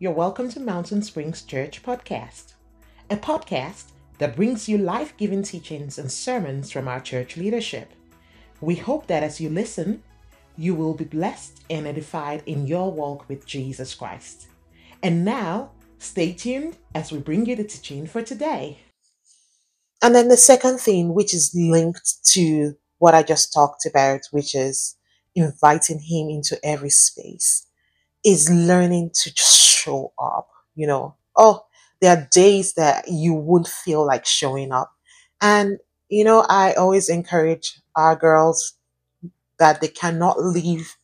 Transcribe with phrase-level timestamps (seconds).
[0.00, 2.54] you're welcome to Mountain Springs Church Podcast,
[3.10, 7.92] a podcast that brings you life giving teachings and sermons from our church leadership.
[8.60, 10.02] We hope that as you listen,
[10.56, 14.48] you will be blessed and edified in your walk with Jesus Christ.
[15.04, 18.78] And now, stay tuned as we bring you the teaching for today.
[20.02, 24.56] And then the second thing, which is linked to what I just talked about, which
[24.56, 24.96] is
[25.36, 27.68] inviting Him into every space,
[28.24, 29.32] is learning to
[29.84, 30.48] show up.
[30.74, 31.64] You know, oh,
[32.00, 34.92] there are days that you won't feel like showing up.
[35.40, 38.74] And, you know, I always encourage our girls
[39.58, 40.96] that they cannot leave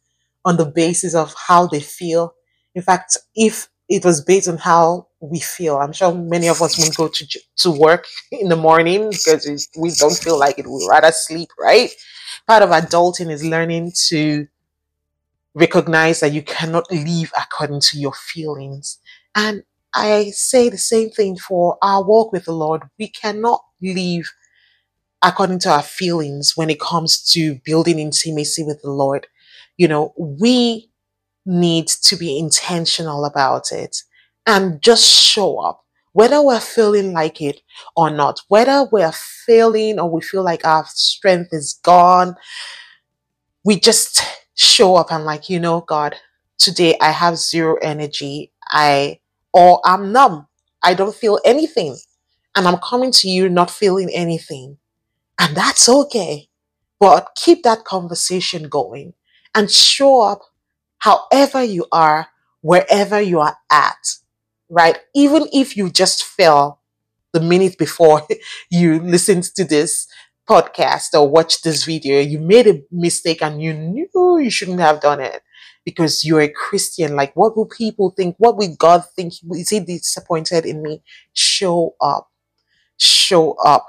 [0.44, 2.34] on the basis of how they feel.
[2.74, 6.78] In fact, if it was based on how we feel, I'm sure many of us
[6.78, 10.66] won't go to to work in the morning because we don't feel like it.
[10.66, 11.90] We'd rather sleep, right?
[12.46, 14.46] Part of adulting is learning to
[15.60, 18.98] recognize that you cannot live according to your feelings.
[19.34, 19.62] And
[19.94, 22.82] I say the same thing for our walk with the Lord.
[22.98, 24.32] We cannot live
[25.22, 29.26] according to our feelings when it comes to building intimacy with the Lord.
[29.76, 30.90] You know, we
[31.46, 33.96] need to be intentional about it
[34.46, 37.60] and just show up, whether we're feeling like it
[37.96, 42.34] or not, whether we're failing or we feel like our strength is gone,
[43.64, 44.22] we just
[44.54, 46.16] show up and, like, you know, God,
[46.58, 48.52] today I have zero energy.
[48.68, 49.20] I,
[49.52, 50.46] or I'm numb.
[50.82, 51.96] I don't feel anything.
[52.56, 54.78] And I'm coming to you not feeling anything.
[55.38, 56.48] And that's okay.
[57.00, 59.14] But keep that conversation going
[59.54, 60.40] and show up
[60.98, 62.28] however you are,
[62.60, 64.16] wherever you are at,
[64.68, 64.98] right?
[65.14, 66.80] Even if you just fell
[67.32, 68.22] the minute before
[68.70, 70.06] you listened to this
[70.50, 75.00] podcast or watch this video, you made a mistake and you knew you shouldn't have
[75.00, 75.42] done it
[75.84, 77.14] because you're a Christian.
[77.14, 78.34] Like, what will people think?
[78.38, 79.34] What will God think?
[79.52, 81.02] Is he disappointed in me?
[81.32, 82.28] Show up.
[82.98, 83.86] Show up.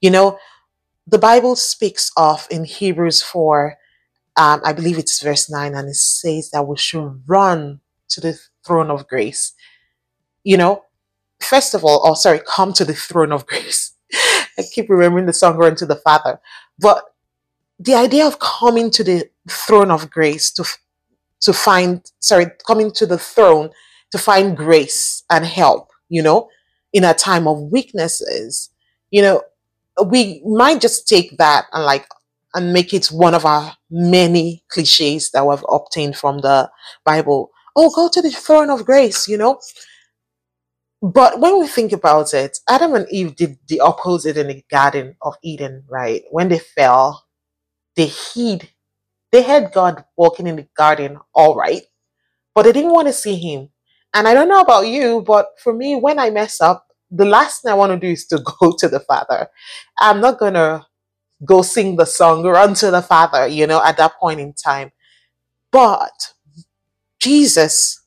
[0.00, 0.38] You know,
[1.06, 3.76] the Bible speaks of in Hebrews 4,
[4.36, 7.80] um, I believe it's verse 9, and it says that we should run
[8.10, 9.52] to the throne of grace.
[10.44, 10.84] You know,
[11.40, 13.91] first of all, oh, sorry, come to the throne of grace.
[14.58, 16.40] I keep remembering the song Run to the Father.
[16.78, 17.04] But
[17.78, 20.64] the idea of coming to the throne of grace to
[21.40, 23.70] to find sorry coming to the throne
[24.12, 26.48] to find grace and help you know
[26.92, 28.70] in a time of weaknesses
[29.10, 29.42] you know
[30.06, 32.06] we might just take that and like
[32.54, 36.70] and make it one of our many cliches that we've obtained from the
[37.04, 39.58] bible oh go to the throne of grace you know
[41.02, 45.16] but when we think about it adam and eve did the opposite in the garden
[45.22, 47.26] of eden right when they fell
[47.96, 48.70] they hid
[49.32, 51.82] they had god walking in the garden all right
[52.54, 53.70] but they didn't want to see him.
[54.14, 57.62] And I don't know about you, but for me, when I mess up, the last
[57.62, 59.48] thing I want to do is to go to the Father.
[59.98, 60.86] I'm not going to
[61.44, 64.92] go sing the song, run to the Father, you know, at that point in time.
[65.70, 66.34] But
[67.18, 68.02] Jesus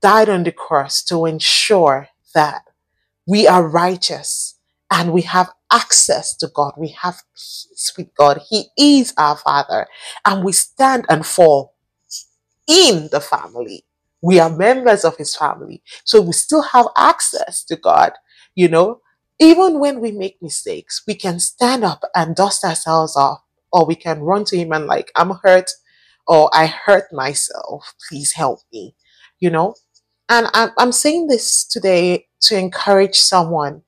[0.00, 2.62] died on the cross to ensure that
[3.26, 4.58] we are righteous
[4.90, 6.72] and we have access to God.
[6.78, 8.40] We have peace with God.
[8.48, 9.86] He is our Father,
[10.24, 11.74] and we stand and fall
[12.68, 13.84] in the family.
[14.22, 15.82] We are members of his family.
[16.04, 18.12] So we still have access to God,
[18.54, 19.00] you know.
[19.40, 23.40] Even when we make mistakes, we can stand up and dust ourselves off,
[23.72, 25.70] or we can run to him and, like, I'm hurt,
[26.26, 27.94] or I hurt myself.
[28.08, 28.94] Please help me,
[29.38, 29.74] you know.
[30.28, 33.82] And I'm, I'm saying this today to encourage someone.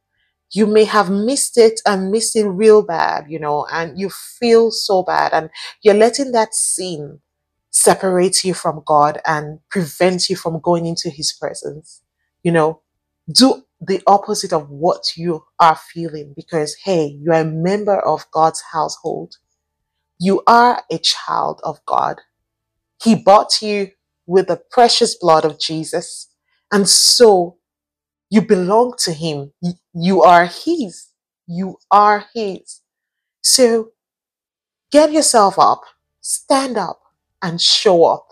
[0.53, 4.71] You may have missed it and missed it real bad, you know, and you feel
[4.71, 5.51] so bad, and
[5.83, 7.21] you're letting that sin
[7.71, 12.03] separate you from God and prevent you from going into His presence.
[12.43, 12.83] You know,
[13.33, 18.27] do the opposite of what you are feeling because, hey, you are a member of
[18.33, 19.37] God's household.
[20.19, 22.21] You are a child of God.
[23.03, 23.91] He bought you
[24.27, 26.30] with the precious blood of Jesus.
[26.73, 27.59] And so
[28.31, 29.53] you belong to Him.
[29.93, 31.09] You are His.
[31.47, 32.81] You are His.
[33.43, 33.91] So
[34.91, 35.83] get yourself up,
[36.21, 37.01] stand up,
[37.43, 38.29] and show up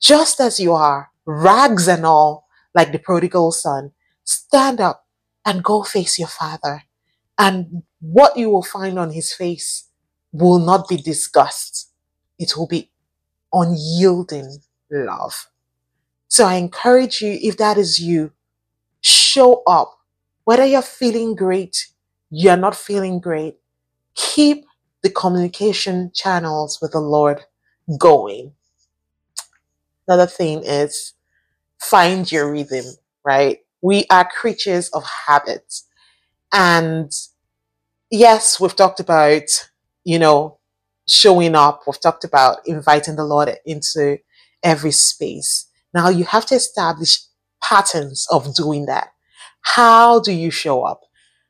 [0.00, 3.92] just as you are, rags and all, like the prodigal son.
[4.24, 5.06] Stand up
[5.44, 6.82] and go face your father.
[7.38, 9.88] And what you will find on his face
[10.32, 11.92] will not be disgust,
[12.38, 12.90] it will be
[13.52, 14.58] unyielding
[14.90, 15.48] love.
[16.36, 18.30] So I encourage you, if that is you,
[19.00, 19.96] show up.
[20.44, 21.88] Whether you're feeling great,
[22.28, 23.56] you're not feeling great,
[24.14, 24.66] keep
[25.02, 27.46] the communication channels with the Lord
[27.98, 28.52] going.
[30.06, 31.14] Another thing is
[31.80, 32.84] find your rhythm,
[33.24, 33.60] right?
[33.80, 35.86] We are creatures of habits.
[36.52, 37.10] And
[38.10, 39.70] yes, we've talked about,
[40.04, 40.58] you know,
[41.08, 41.84] showing up.
[41.86, 44.18] We've talked about inviting the Lord into
[44.62, 45.65] every space.
[45.96, 47.20] Now you have to establish
[47.62, 49.08] patterns of doing that.
[49.62, 51.00] How do you show up?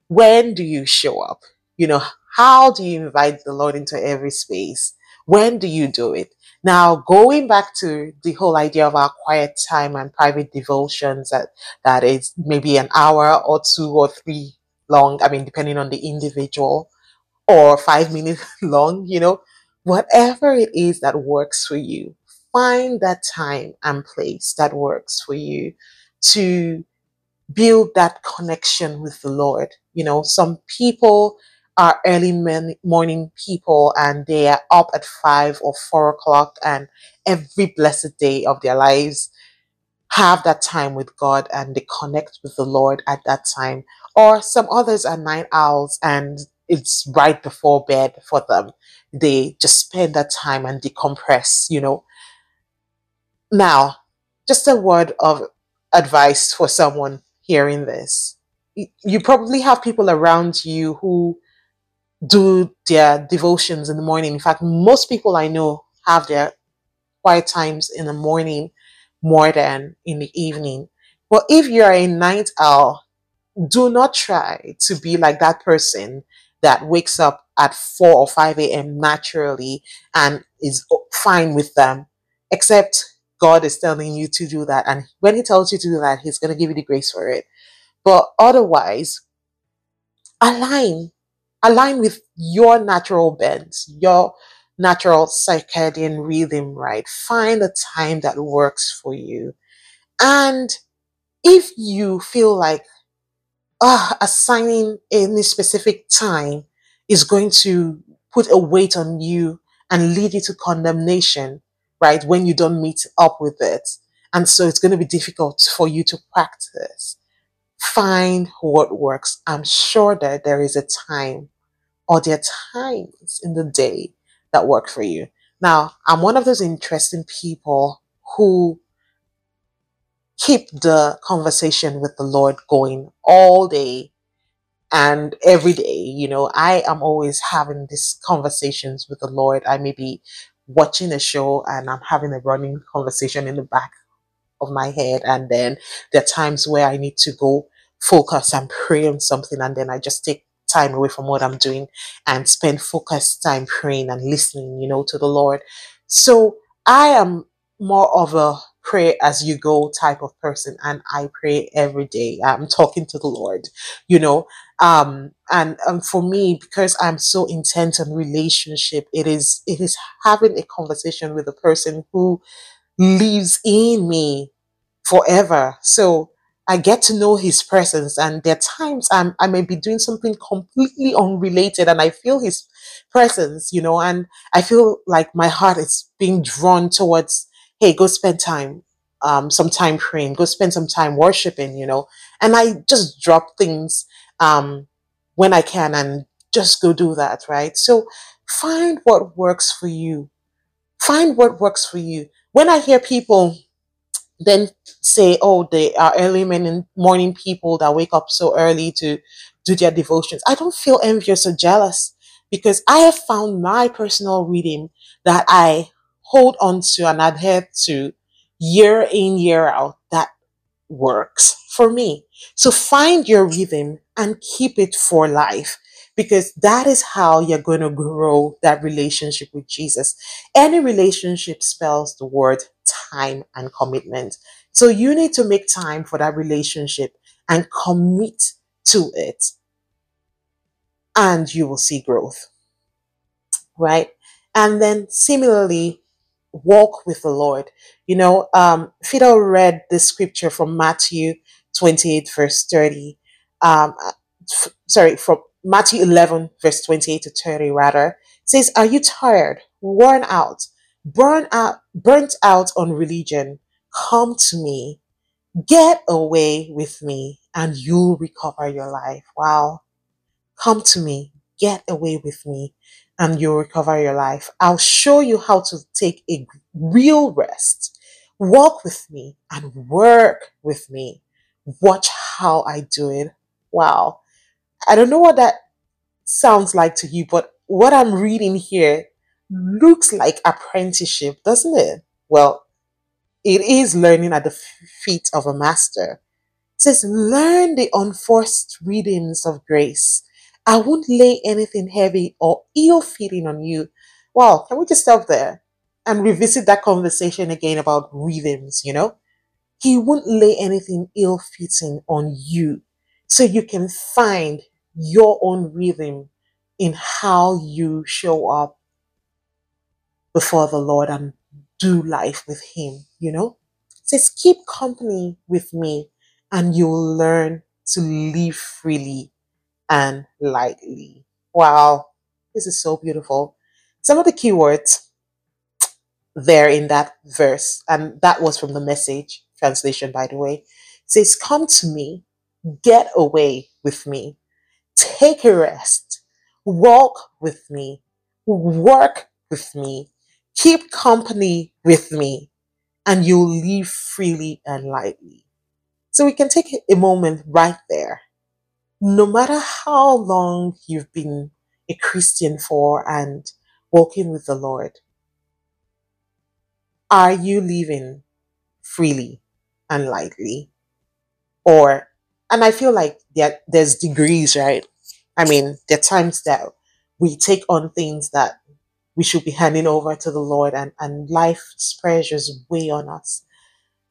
[0.07, 1.41] When do you show up?
[1.77, 2.03] You know,
[2.37, 4.95] how do you invite the Lord into every space?
[5.27, 6.33] When do you do it?
[6.63, 11.49] Now, going back to the whole idea of our quiet time and private devotions, that,
[11.85, 14.53] that is maybe an hour or two or three
[14.89, 16.89] long, I mean, depending on the individual,
[17.49, 19.41] or five minutes long, you know,
[19.85, 22.15] whatever it is that works for you,
[22.57, 25.73] find that time and place that works for you
[26.23, 26.85] to
[27.53, 29.71] build that connection with the Lord.
[29.95, 31.39] You know, some people
[31.77, 32.33] are early
[32.85, 36.89] morning people and they are up at five or four o'clock and
[37.27, 39.31] every blessed day of their lives
[40.13, 43.85] have that time with God and they connect with the Lord at that time.
[44.15, 46.39] Or some others are night owls and
[46.69, 48.71] it's right before bed for them.
[49.13, 52.05] They just spend that time and decompress, you know.
[53.53, 53.97] Now,
[54.49, 55.43] just a word of
[55.93, 58.37] advice for someone hearing this.
[59.05, 61.39] You probably have people around you who
[62.27, 64.35] do their devotions in the morning.
[64.35, 66.53] In fact, most people I know have their
[67.23, 68.71] quiet times in the morning
[69.23, 70.89] more than in the evening.
[71.31, 73.05] But if you're a night owl,
[73.69, 76.25] do not try to be like that person
[76.63, 79.01] that wakes up at 4 or 5 a.m.
[79.01, 79.83] naturally
[80.15, 82.07] and is fine with them,
[82.51, 83.05] except
[83.41, 84.87] God is telling you to do that.
[84.87, 87.11] And when He tells you to do that, He's going to give you the grace
[87.11, 87.45] for it.
[88.05, 89.21] But otherwise,
[90.41, 91.11] align
[91.63, 94.35] align with your natural bent, your
[94.79, 97.09] natural circadian rhythm, right?
[97.09, 99.55] Find a time that works for you.
[100.23, 100.71] And
[101.45, 102.85] if you feel like
[103.81, 106.65] uh, assigning any specific time
[107.09, 109.61] is going to put a weight on you
[109.91, 111.63] and lead you to condemnation,
[112.01, 112.25] right?
[112.25, 113.89] When you don't meet up with it.
[114.33, 117.17] And so it's going to be difficult for you to practice.
[117.81, 119.41] Find what works.
[119.47, 121.51] I'm sure that there is a time
[122.09, 122.43] or there are
[122.75, 124.15] times in the day
[124.53, 125.29] that work for you.
[125.61, 128.03] Now, I'm one of those interesting people
[128.37, 128.81] who
[130.39, 134.13] keep the conversation with the Lord going all day
[134.93, 135.95] and every day.
[135.95, 139.63] You know, I am always having these conversations with the Lord.
[139.67, 140.23] I may be
[140.67, 143.91] watching a show and I'm having a running conversation in the back
[144.61, 145.23] of my head.
[145.25, 145.77] And then
[146.13, 147.69] there are times where I need to go
[148.03, 151.59] focus and pray on something and then I just take time away from what I'm
[151.59, 151.87] doing
[152.27, 155.61] and spend focused time praying and listening, you know, to the Lord.
[156.07, 157.47] So I am
[157.81, 162.41] more of a pray as you go type of person and I pray every day.
[162.47, 163.69] I'm talking to the Lord,
[164.09, 164.47] you know.
[164.81, 169.97] Um and um, for me because I'm so intent on relationship, it is it is
[170.25, 172.41] having a conversation with a person who
[172.99, 174.51] lives in me
[175.05, 175.77] forever.
[175.83, 176.31] So
[176.69, 180.01] I get to know his presence, and there are times I'm, I may be doing
[180.01, 182.65] something completely unrelated, and I feel his
[183.11, 187.47] presence, you know, and I feel like my heart is being drawn towards,
[187.81, 188.83] hey, go spend time,
[189.23, 192.07] um, some time praying, go spend some time worshiping, you know,
[192.41, 194.07] and I just drop things
[194.41, 194.87] um,
[195.35, 197.77] when I can and just go do that, right?
[197.77, 198.07] So
[198.49, 200.31] find what works for you.
[201.01, 202.29] Find what works for you.
[202.53, 203.57] When I hear people
[204.39, 209.19] then say, oh, they are early morning, morning people that wake up so early to
[209.65, 210.43] do their devotions.
[210.47, 212.15] I don't feel envious or jealous
[212.51, 214.91] because I have found my personal reading
[215.25, 215.89] that I
[216.31, 218.13] hold on to and adhere to
[218.59, 220.29] year in, year out that
[220.89, 222.25] works for me.
[222.55, 225.79] So find your rhythm and keep it for life
[226.17, 230.15] because that is how you're going to grow that relationship with Jesus.
[230.55, 232.63] Any relationship spells the word
[233.13, 234.37] time and commitment.
[234.73, 237.17] So you need to make time for that relationship
[237.49, 238.53] and commit
[238.87, 239.53] to it,
[241.17, 242.49] and you will see growth.
[243.79, 244.11] Right?
[244.55, 246.03] And then similarly,
[246.65, 247.71] walk with the Lord.
[248.07, 251.35] You know, um, Fido read the scripture from Matthew
[251.79, 253.19] 28, verse 30.
[253.63, 254.13] Um, uh,
[254.51, 258.09] f- sorry, from Matthew 11, verse 28 to 30, rather.
[258.09, 260.67] It says, Are you tired, worn out,
[261.05, 263.59] burn out, burnt out on religion,
[264.11, 265.01] come to me,
[265.67, 269.25] get away with me, and you'll recover your life.
[269.37, 269.83] Wow.
[270.59, 272.75] Come to me, get away with me,
[273.19, 274.51] and you'll recover your life.
[274.61, 277.97] I'll show you how to take a real rest
[278.39, 281.23] Walk with me and work with me.
[281.81, 282.09] Watch
[282.39, 283.29] how I do it.
[283.73, 284.21] Wow.
[284.89, 285.55] I don't know what that
[286.25, 289.07] sounds like to you, but what I'm reading here
[289.51, 292.03] looks like apprenticeship, doesn't it?
[292.29, 292.67] Well,
[293.45, 294.57] it is learning at the
[295.05, 296.21] feet of a master.
[296.77, 300.23] It says, learn the unforced rhythms of grace.
[300.67, 303.89] I won't lay anything heavy or ill fitting on you.
[304.35, 305.63] Well, can we just stop there
[306.05, 309.17] and revisit that conversation again about rhythms, you know?
[309.83, 312.83] He won't lay anything ill fitting on you
[313.29, 314.63] so you can find
[314.95, 316.31] your own rhythm
[316.79, 318.79] in how you show up
[320.33, 321.33] before the Lord and
[321.79, 323.57] do life with Him, you know?
[324.03, 326.11] Says, keep company with me
[326.53, 329.33] and you'll learn to live freely
[329.91, 331.25] and lightly.
[331.55, 332.07] Wow,
[332.55, 333.57] this is so beautiful.
[334.03, 335.09] Some of the keywords
[336.35, 340.65] there in that verse, and that was from the message translation, by the way,
[341.07, 342.25] says, Come to me,
[342.83, 344.37] get away with me,
[344.97, 346.23] take a rest,
[346.65, 348.03] walk with me,
[348.47, 350.11] work with me,
[350.57, 352.51] keep company with me,
[353.07, 355.45] and you'll live freely and lightly.
[356.13, 358.23] So we can take a moment right there.
[359.07, 361.53] No matter how long you've been
[361.89, 363.51] a Christian for and
[363.91, 365.01] walking with the Lord,
[367.11, 368.23] are you living
[368.83, 369.41] freely
[369.91, 370.71] and lightly?
[371.65, 372.09] Or,
[372.51, 374.87] and I feel like there, there's degrees, right?
[375.37, 376.63] I mean, there are times that
[377.19, 378.61] we take on things that
[379.17, 383.45] we should be handing over to the Lord and, and life's pressures weigh on us.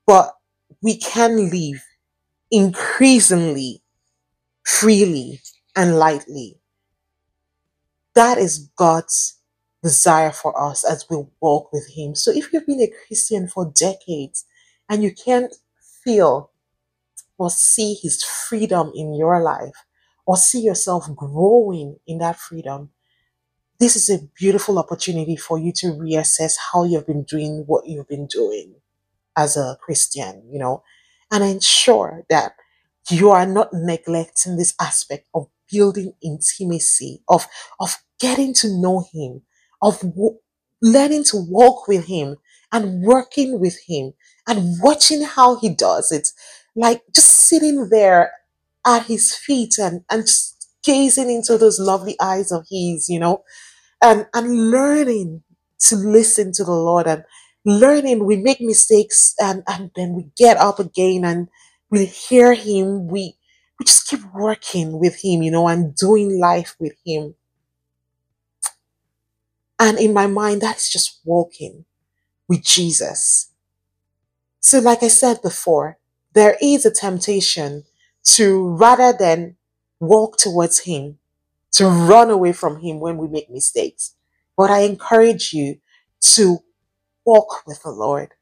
[0.08, 0.34] But
[0.82, 1.84] we can live
[2.52, 3.84] increasingly
[4.66, 5.42] freely
[5.76, 6.60] and lightly.
[8.16, 9.40] That is God's
[9.84, 12.16] desire for us as we walk with Him.
[12.16, 14.46] So if you've been a Christian for decades
[14.90, 15.54] and you can't
[16.04, 16.52] feel
[17.38, 19.76] or see His freedom in your life
[20.26, 22.92] or see yourself growing in that freedom,
[23.80, 28.08] this is a beautiful opportunity for you to reassess how you've been doing what you've
[28.08, 28.76] been doing
[29.38, 30.84] as a Christian, you know,
[31.32, 32.54] and ensure that
[33.10, 37.48] you are not neglecting this aspect of building intimacy, of,
[37.80, 39.42] of getting to know Him,
[39.82, 40.38] of w-
[40.82, 42.38] learning to walk with Him
[42.72, 44.14] and working with Him
[44.48, 46.30] and watching how He does it.
[46.76, 48.32] Like just sitting there
[48.86, 53.44] at His feet and, and just gazing into those lovely eyes of His, you know,
[54.02, 55.44] and, and learning
[55.80, 57.24] to listen to the Lord and
[57.66, 61.48] learning we make mistakes and, and then we get up again and
[61.96, 63.36] we hear him we
[63.80, 67.36] we just keep working with him you know and doing life with him.
[69.80, 71.86] And in my mind that's just walking
[72.50, 73.52] with jesus.
[74.60, 75.98] So like i said before
[76.34, 77.86] there is a temptation
[78.36, 79.56] to rather than
[80.00, 81.20] walk towards him
[81.74, 84.16] to run away from him when we make mistakes.
[84.58, 85.80] But i encourage you
[86.36, 86.60] to
[87.26, 88.34] walk with the lord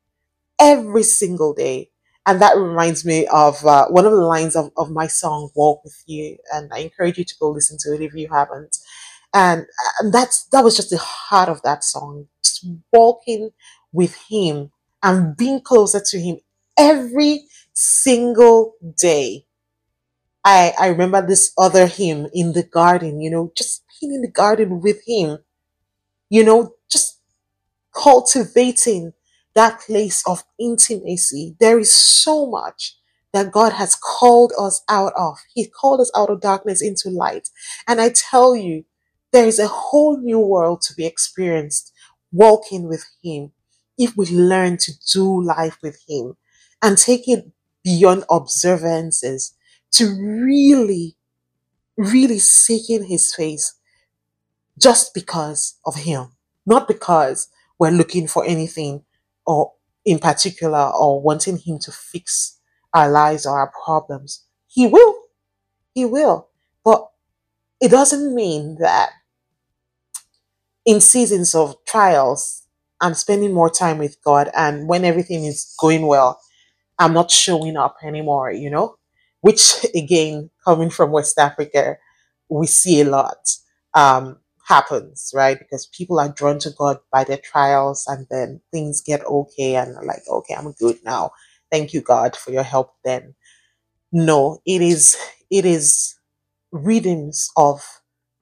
[0.59, 1.91] every single day.
[2.25, 5.83] And that reminds me of uh, one of the lines of, of my song, Walk
[5.83, 6.37] With You.
[6.53, 8.77] And I encourage you to go listen to it if you haven't.
[9.33, 9.65] And,
[9.99, 12.27] and that's that was just the heart of that song.
[12.43, 13.51] Just walking
[13.91, 16.37] with him and being closer to him
[16.77, 19.45] every single day.
[20.45, 24.27] I, I remember this other hymn in the garden, you know, just being in the
[24.31, 25.39] garden with him,
[26.29, 27.19] you know, just
[27.93, 29.13] cultivating
[29.55, 31.55] that place of intimacy.
[31.59, 32.97] There is so much
[33.33, 35.37] that God has called us out of.
[35.53, 37.49] He called us out of darkness into light.
[37.87, 38.85] And I tell you,
[39.31, 41.91] there is a whole new world to be experienced
[42.31, 43.51] walking with Him
[43.97, 46.35] if we learn to do life with Him
[46.81, 47.51] and take it
[47.83, 49.53] beyond observances
[49.91, 51.15] to really,
[51.97, 53.75] really seeking His face
[54.79, 56.29] just because of Him,
[56.65, 57.47] not because
[57.79, 59.03] we're looking for anything
[59.45, 59.73] or
[60.05, 62.59] in particular or wanting him to fix
[62.93, 64.45] our lives or our problems.
[64.67, 65.15] He will.
[65.93, 66.49] He will.
[66.85, 67.09] But
[67.81, 69.11] it doesn't mean that
[70.85, 72.63] in seasons of trials,
[73.01, 76.39] I'm spending more time with God and when everything is going well,
[76.99, 78.97] I'm not showing up anymore, you know?
[79.41, 81.97] Which again, coming from West Africa,
[82.49, 83.37] we see a lot.
[83.95, 85.59] Um, happens, right?
[85.59, 89.95] Because people are drawn to God by their trials and then things get okay and
[90.05, 91.31] like, okay, I'm good now.
[91.71, 93.35] Thank you, God, for your help then.
[94.11, 95.17] No, it is
[95.51, 96.15] it is
[96.71, 97.81] rhythms of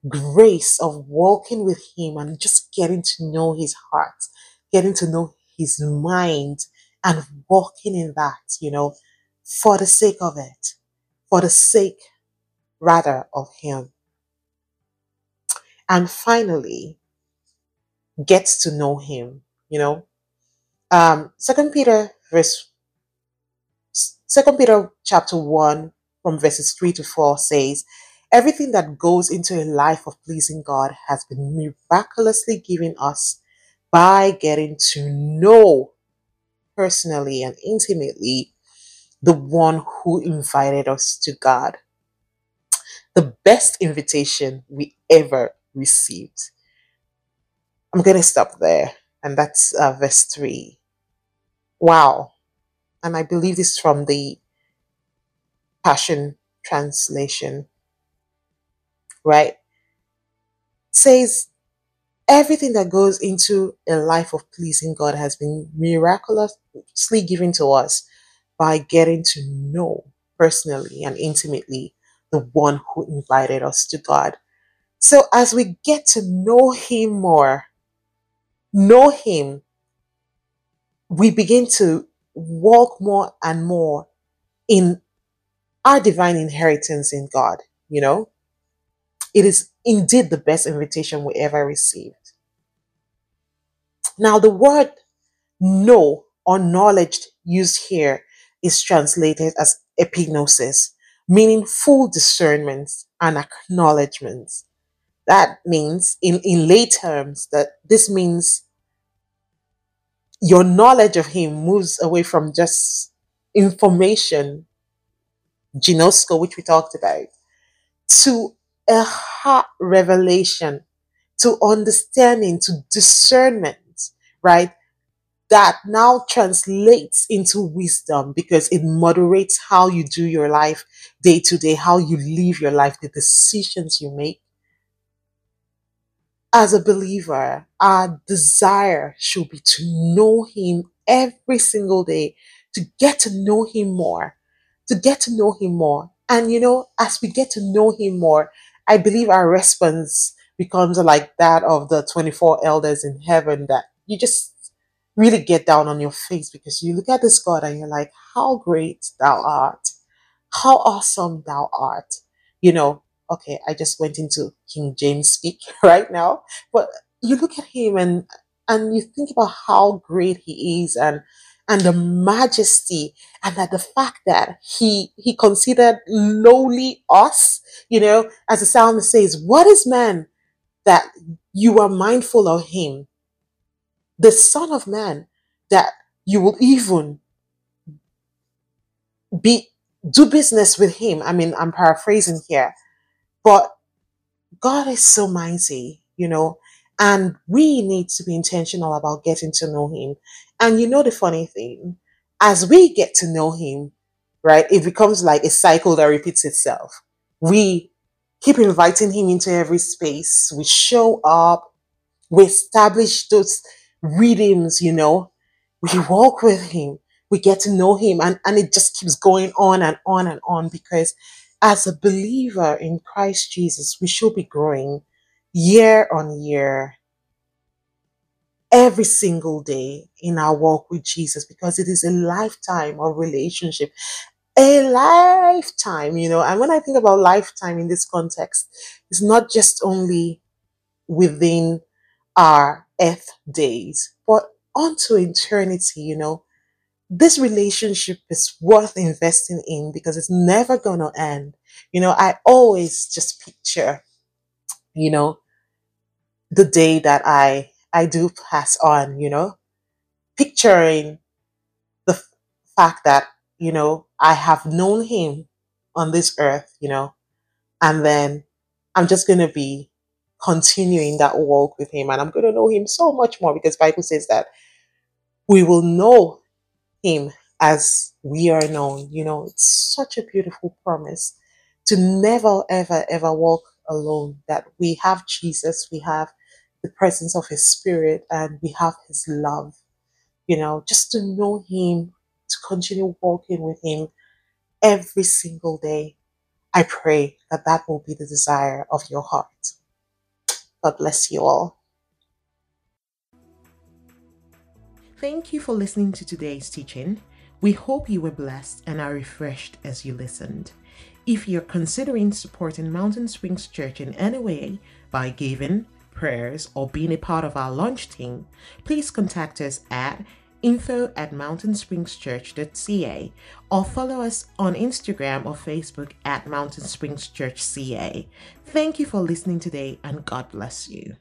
[0.08, 4.14] grace of walking with him and just getting to know his heart,
[4.72, 6.60] getting to know his mind
[7.04, 8.94] and walking in that, you know,
[9.44, 10.68] for the sake of it,
[11.30, 11.98] for the sake
[12.80, 13.92] rather of Him.
[15.92, 16.98] And finally,
[18.26, 20.06] gets to know Him, you know.
[20.90, 22.70] Um, Second Peter verse
[24.26, 27.84] Second Peter chapter 1 from verses 3 to 4 says,
[28.32, 31.54] Everything that goes into a life of pleasing God has been
[31.90, 33.40] miraculously given us
[33.90, 35.92] by getting to know
[36.74, 38.54] personally and intimately
[39.22, 41.76] the one who invited us to God.
[43.14, 46.38] The best invitation we ever received.
[47.94, 48.92] I'm going to stop there.
[49.22, 50.78] And that's uh, verse 3.
[51.80, 52.32] Wow.
[53.02, 54.38] And I believe this from the
[55.84, 57.68] Passion Translation,
[59.24, 59.56] right?
[60.92, 61.48] says
[62.28, 68.06] everything that goes into a life of pleasing God has been miraculously given to us
[68.58, 70.04] by getting to know
[70.38, 71.94] personally and intimately
[72.32, 74.36] the one who invited us to God.
[75.02, 77.64] So as we get to know Him more,
[78.72, 79.62] know Him,
[81.08, 84.06] we begin to walk more and more
[84.68, 85.02] in
[85.84, 88.28] our divine inheritance in God, you know?
[89.34, 92.32] It is indeed the best invitation we ever received.
[94.18, 94.92] Now, the word
[95.60, 98.24] know or knowledge used here
[98.62, 100.90] is translated as epignosis,
[101.28, 102.90] meaning full discernment
[103.20, 104.52] and acknowledgement.
[105.26, 108.62] That means, in, in lay terms, that this means
[110.42, 113.12] your knowledge of Him moves away from just
[113.54, 114.66] information,
[115.76, 117.26] ginosko, which we talked about,
[118.24, 118.56] to
[118.88, 120.84] a heart revelation,
[121.40, 124.10] to understanding, to discernment,
[124.42, 124.72] right?
[125.50, 130.84] That now translates into wisdom because it moderates how you do your life
[131.22, 134.41] day to day, how you live your life, the decisions you make.
[136.54, 139.82] As a believer, our desire should be to
[140.14, 142.36] know Him every single day,
[142.74, 144.36] to get to know Him more,
[144.88, 146.10] to get to know Him more.
[146.28, 148.50] And you know, as we get to know Him more,
[148.86, 154.18] I believe our response becomes like that of the 24 elders in heaven that you
[154.18, 154.52] just
[155.16, 158.12] really get down on your face because you look at this God and you're like,
[158.34, 159.88] How great thou art!
[160.62, 162.14] How awesome thou art!
[162.60, 166.88] You know, okay, I just went into King James speak right now, but
[167.22, 168.26] you look at him and
[168.68, 171.22] and you think about how great he is and
[171.68, 178.28] and the majesty and that the fact that he he considered lowly us you know
[178.50, 180.26] as the psalmist says what is man
[180.84, 181.06] that
[181.52, 183.08] you are mindful of him?
[184.18, 185.26] The son of man
[185.68, 185.92] that
[186.24, 187.20] you will even
[189.40, 189.68] be
[190.10, 191.22] do business with him.
[191.22, 192.74] I mean i'm paraphrasing here
[193.44, 193.70] but
[194.60, 196.58] god is so mighty you know
[196.98, 200.14] and we need to be intentional about getting to know him.
[200.60, 201.96] And you know the funny thing
[202.40, 203.92] as we get to know him
[204.44, 207.02] right it becomes like a cycle that repeats itself.
[207.40, 207.90] We
[208.42, 210.52] keep inviting him into every space.
[210.56, 211.72] We show up.
[212.30, 213.62] We establish those
[214.02, 215.32] rhythms, you know.
[215.82, 216.98] We walk with him,
[217.30, 220.40] we get to know him, and, and it just keeps going on and on and
[220.46, 221.14] on because
[221.62, 225.02] as a believer in Christ Jesus, we should be growing
[225.54, 226.96] year on year,
[228.70, 233.92] every single day in our walk with Jesus because it is a lifetime of relationship.
[234.58, 236.42] A lifetime, you know.
[236.42, 238.68] And when I think about lifetime in this context,
[239.10, 240.42] it's not just only
[241.08, 241.80] within
[242.36, 244.44] our earth days, but
[244.76, 246.44] onto eternity, you know.
[247.12, 251.56] This relationship is worth investing in because it's never going to end.
[251.92, 254.02] You know, I always just picture,
[254.94, 255.40] you know,
[256.50, 259.58] the day that I I do pass on, you know,
[260.38, 261.18] picturing
[262.06, 262.28] the f-
[262.76, 265.48] fact that, you know, I have known him
[265.96, 267.14] on this earth, you know,
[267.82, 268.44] and then
[268.94, 269.90] I'm just going to be
[270.42, 273.76] continuing that walk with him and I'm going to know him so much more because
[273.76, 274.48] Bible says that
[275.48, 276.40] we will know
[277.02, 279.08] him as we are known.
[279.10, 281.36] You know, it's such a beautiful promise
[281.86, 286.32] to never ever ever walk alone that we have Jesus, we have
[286.82, 289.74] the presence of his spirit and we have his love.
[290.46, 292.12] You know, just to know him,
[292.50, 294.08] to continue walking with him
[294.82, 296.16] every single day.
[296.74, 299.46] I pray that that will be the desire of your heart.
[300.84, 301.81] God bless you all.
[305.22, 307.22] Thank you for listening to today's teaching.
[307.60, 310.72] We hope you were blessed and are refreshed as you listened.
[311.26, 314.80] If you're considering supporting Mountain Springs Church in any way
[315.12, 318.48] by giving, prayers, or being a part of our launch team,
[318.82, 320.24] please contact us at
[320.60, 323.32] info at mountainsprings.church.ca
[323.70, 328.26] or follow us on Instagram or Facebook at Mountain Springs Church CA.
[328.64, 331.14] Thank you for listening today and God bless you.